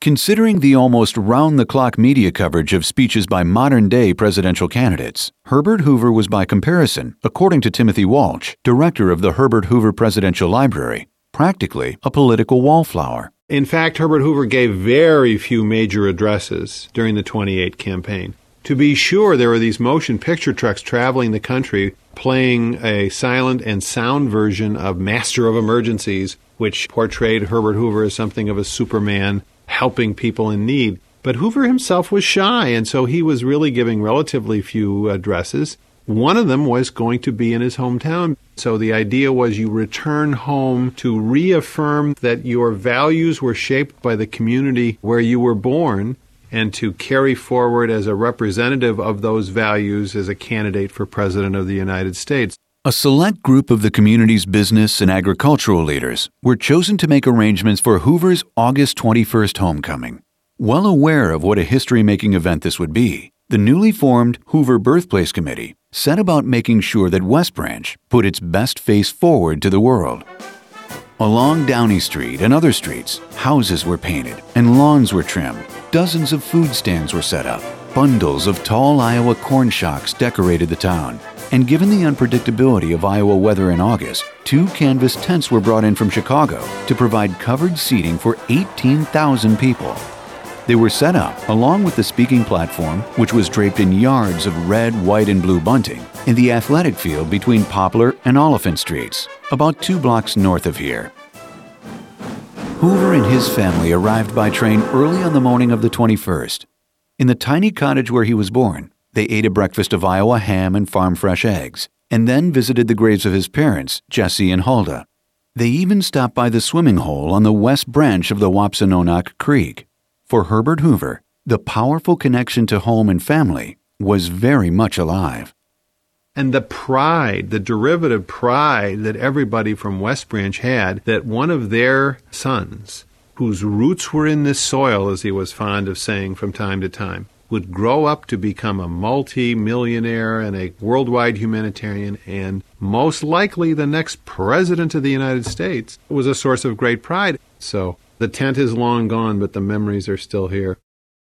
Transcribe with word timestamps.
Considering 0.00 0.60
the 0.60 0.76
almost 0.76 1.16
round 1.16 1.58
the 1.58 1.66
clock 1.66 1.98
media 1.98 2.30
coverage 2.30 2.72
of 2.72 2.86
speeches 2.86 3.26
by 3.26 3.42
modern 3.42 3.88
day 3.88 4.14
presidential 4.14 4.68
candidates, 4.68 5.32
Herbert 5.46 5.80
Hoover 5.80 6.12
was 6.12 6.28
by 6.28 6.44
comparison, 6.44 7.16
according 7.24 7.62
to 7.62 7.70
Timothy 7.70 8.04
Walch, 8.04 8.54
director 8.62 9.10
of 9.10 9.22
the 9.22 9.32
Herbert 9.32 9.64
Hoover 9.64 9.92
Presidential 9.92 10.48
Library, 10.48 11.08
practically 11.32 11.98
a 12.04 12.12
political 12.12 12.62
wallflower. 12.62 13.32
In 13.48 13.64
fact, 13.64 13.98
Herbert 13.98 14.20
Hoover 14.20 14.46
gave 14.46 14.72
very 14.72 15.36
few 15.36 15.64
major 15.64 16.06
addresses 16.06 16.88
during 16.92 17.16
the 17.16 17.24
28 17.24 17.76
campaign. 17.76 18.34
To 18.64 18.76
be 18.76 18.94
sure, 18.94 19.36
there 19.36 19.48
were 19.48 19.58
these 19.58 19.80
motion 19.80 20.20
picture 20.20 20.52
trucks 20.52 20.80
traveling 20.80 21.32
the 21.32 21.40
country 21.40 21.96
playing 22.14 22.76
a 22.84 23.08
silent 23.08 23.62
and 23.62 23.82
sound 23.82 24.30
version 24.30 24.76
of 24.76 25.00
Master 25.00 25.48
of 25.48 25.56
Emergencies, 25.56 26.36
which 26.56 26.88
portrayed 26.88 27.44
Herbert 27.44 27.74
Hoover 27.74 28.04
as 28.04 28.14
something 28.14 28.48
of 28.48 28.58
a 28.58 28.64
Superman 28.64 29.42
helping 29.78 30.12
people 30.12 30.50
in 30.50 30.66
need. 30.66 30.98
But 31.22 31.36
Hoover 31.36 31.64
himself 31.64 32.10
was 32.10 32.24
shy, 32.24 32.66
and 32.68 32.86
so 32.86 33.04
he 33.04 33.22
was 33.22 33.44
really 33.44 33.70
giving 33.70 34.02
relatively 34.02 34.60
few 34.60 35.08
addresses. 35.08 35.78
One 36.04 36.36
of 36.36 36.48
them 36.48 36.66
was 36.66 36.90
going 36.90 37.20
to 37.20 37.32
be 37.32 37.52
in 37.52 37.60
his 37.60 37.76
hometown. 37.76 38.36
So 38.56 38.76
the 38.76 38.92
idea 38.92 39.32
was 39.32 39.56
you 39.58 39.70
return 39.70 40.32
home 40.32 40.90
to 40.92 41.20
reaffirm 41.20 42.14
that 42.22 42.44
your 42.44 42.72
values 42.72 43.40
were 43.40 43.54
shaped 43.54 44.02
by 44.02 44.16
the 44.16 44.26
community 44.26 44.98
where 45.00 45.20
you 45.20 45.38
were 45.38 45.54
born 45.54 46.16
and 46.50 46.74
to 46.74 46.92
carry 46.94 47.36
forward 47.36 47.88
as 47.88 48.08
a 48.08 48.16
representative 48.16 48.98
of 48.98 49.20
those 49.20 49.50
values 49.50 50.16
as 50.16 50.28
a 50.28 50.34
candidate 50.34 50.90
for 50.90 51.06
President 51.06 51.54
of 51.54 51.68
the 51.68 51.74
United 51.74 52.16
States. 52.16 52.56
A 52.84 52.92
select 52.92 53.42
group 53.42 53.70
of 53.70 53.82
the 53.82 53.90
community's 53.90 54.46
business 54.46 55.00
and 55.00 55.10
agricultural 55.10 55.82
leaders 55.82 56.30
were 56.44 56.54
chosen 56.54 56.96
to 56.98 57.08
make 57.08 57.26
arrangements 57.26 57.80
for 57.80 57.98
Hoover's 57.98 58.44
August 58.56 58.96
21st 58.98 59.58
homecoming. 59.58 60.22
Well 60.58 60.86
aware 60.86 61.32
of 61.32 61.42
what 61.42 61.58
a 61.58 61.64
history 61.64 62.04
making 62.04 62.34
event 62.34 62.62
this 62.62 62.78
would 62.78 62.92
be, 62.92 63.32
the 63.48 63.58
newly 63.58 63.90
formed 63.90 64.38
Hoover 64.46 64.78
Birthplace 64.78 65.32
Committee 65.32 65.74
set 65.90 66.20
about 66.20 66.44
making 66.44 66.82
sure 66.82 67.10
that 67.10 67.24
West 67.24 67.52
Branch 67.54 67.96
put 68.10 68.24
its 68.24 68.38
best 68.38 68.78
face 68.78 69.10
forward 69.10 69.60
to 69.62 69.70
the 69.70 69.80
world. 69.80 70.22
Along 71.18 71.66
Downey 71.66 71.98
Street 71.98 72.42
and 72.42 72.54
other 72.54 72.72
streets, 72.72 73.18
houses 73.34 73.84
were 73.84 73.98
painted 73.98 74.40
and 74.54 74.78
lawns 74.78 75.12
were 75.12 75.24
trimmed. 75.24 75.66
Dozens 75.90 76.32
of 76.32 76.44
food 76.44 76.72
stands 76.72 77.12
were 77.12 77.22
set 77.22 77.44
up. 77.44 77.60
Bundles 77.92 78.46
of 78.46 78.62
tall 78.62 79.00
Iowa 79.00 79.34
corn 79.34 79.68
shocks 79.68 80.12
decorated 80.12 80.68
the 80.68 80.76
town. 80.76 81.18
And 81.50 81.66
given 81.66 81.88
the 81.88 82.02
unpredictability 82.02 82.94
of 82.94 83.06
Iowa 83.06 83.36
weather 83.36 83.70
in 83.70 83.80
August, 83.80 84.24
two 84.44 84.66
canvas 84.68 85.16
tents 85.16 85.50
were 85.50 85.60
brought 85.60 85.84
in 85.84 85.94
from 85.94 86.10
Chicago 86.10 86.62
to 86.86 86.94
provide 86.94 87.38
covered 87.38 87.78
seating 87.78 88.18
for 88.18 88.36
18,000 88.50 89.58
people. 89.58 89.96
They 90.66 90.74
were 90.74 90.90
set 90.90 91.16
up 91.16 91.48
along 91.48 91.84
with 91.84 91.96
the 91.96 92.04
speaking 92.04 92.44
platform, 92.44 93.00
which 93.16 93.32
was 93.32 93.48
draped 93.48 93.80
in 93.80 93.92
yards 93.92 94.44
of 94.44 94.68
red, 94.68 94.92
white, 95.06 95.30
and 95.30 95.40
blue 95.40 95.60
bunting, 95.60 96.04
in 96.26 96.34
the 96.34 96.52
athletic 96.52 96.94
field 96.94 97.30
between 97.30 97.64
Poplar 97.64 98.14
and 98.26 98.36
Oliphant 98.36 98.78
Streets, 98.78 99.26
about 99.50 99.80
two 99.80 99.98
blocks 99.98 100.36
north 100.36 100.66
of 100.66 100.76
here. 100.76 101.10
Hoover 102.80 103.14
and 103.14 103.24
his 103.24 103.48
family 103.48 103.92
arrived 103.92 104.34
by 104.34 104.50
train 104.50 104.82
early 104.92 105.22
on 105.22 105.32
the 105.32 105.40
morning 105.40 105.70
of 105.70 105.80
the 105.80 105.88
21st. 105.88 106.66
In 107.18 107.26
the 107.26 107.34
tiny 107.34 107.70
cottage 107.70 108.10
where 108.10 108.24
he 108.24 108.34
was 108.34 108.50
born, 108.50 108.92
they 109.18 109.24
ate 109.24 109.44
a 109.44 109.50
breakfast 109.50 109.92
of 109.92 110.04
Iowa 110.04 110.38
ham 110.38 110.76
and 110.76 110.88
farm 110.88 111.16
fresh 111.16 111.44
eggs, 111.44 111.88
and 112.08 112.28
then 112.28 112.52
visited 112.52 112.86
the 112.86 112.94
graves 112.94 113.26
of 113.26 113.32
his 113.32 113.48
parents, 113.48 114.00
Jesse 114.08 114.52
and 114.52 114.62
Hulda. 114.62 115.06
They 115.56 115.66
even 115.66 116.02
stopped 116.02 116.36
by 116.36 116.48
the 116.48 116.60
swimming 116.60 116.98
hole 116.98 117.32
on 117.32 117.42
the 117.42 117.52
west 117.52 117.90
branch 117.90 118.30
of 118.30 118.38
the 118.38 118.48
Wapsinonoc 118.48 119.36
Creek. 119.36 119.88
For 120.24 120.44
Herbert 120.44 120.78
Hoover, 120.78 121.22
the 121.44 121.58
powerful 121.58 122.14
connection 122.14 122.64
to 122.68 122.78
home 122.78 123.08
and 123.08 123.20
family 123.20 123.76
was 123.98 124.28
very 124.28 124.70
much 124.70 124.98
alive 124.98 125.52
and 126.38 126.54
the 126.54 126.60
pride, 126.60 127.50
the 127.50 127.58
derivative 127.58 128.28
pride 128.28 129.02
that 129.02 129.16
everybody 129.16 129.74
from 129.74 129.98
West 129.98 130.28
Branch 130.28 130.56
had 130.58 131.04
that 131.04 131.24
one 131.24 131.50
of 131.50 131.70
their 131.70 132.18
sons, 132.30 133.06
whose 133.34 133.64
roots 133.64 134.12
were 134.12 134.24
in 134.24 134.44
this 134.44 134.60
soil, 134.60 135.08
as 135.08 135.22
he 135.22 135.32
was 135.32 135.50
fond 135.50 135.88
of 135.88 135.98
saying 135.98 136.36
from 136.36 136.52
time 136.52 136.80
to 136.80 136.88
time, 136.88 137.26
would 137.50 137.72
grow 137.72 138.04
up 138.04 138.26
to 138.26 138.36
become 138.36 138.80
a 138.80 138.88
multi 138.88 139.54
millionaire 139.54 140.40
and 140.40 140.56
a 140.56 140.72
worldwide 140.80 141.38
humanitarian 141.38 142.18
and 142.26 142.62
most 142.78 143.22
likely 143.22 143.72
the 143.72 143.86
next 143.86 144.24
president 144.24 144.94
of 144.94 145.02
the 145.02 145.10
United 145.10 145.44
States 145.44 145.98
was 146.08 146.26
a 146.26 146.34
source 146.34 146.64
of 146.64 146.76
great 146.76 147.02
pride. 147.02 147.38
So 147.58 147.96
the 148.18 148.28
tent 148.28 148.58
is 148.58 148.74
long 148.74 149.08
gone, 149.08 149.38
but 149.38 149.52
the 149.52 149.60
memories 149.60 150.08
are 150.08 150.16
still 150.16 150.48
here. 150.48 150.78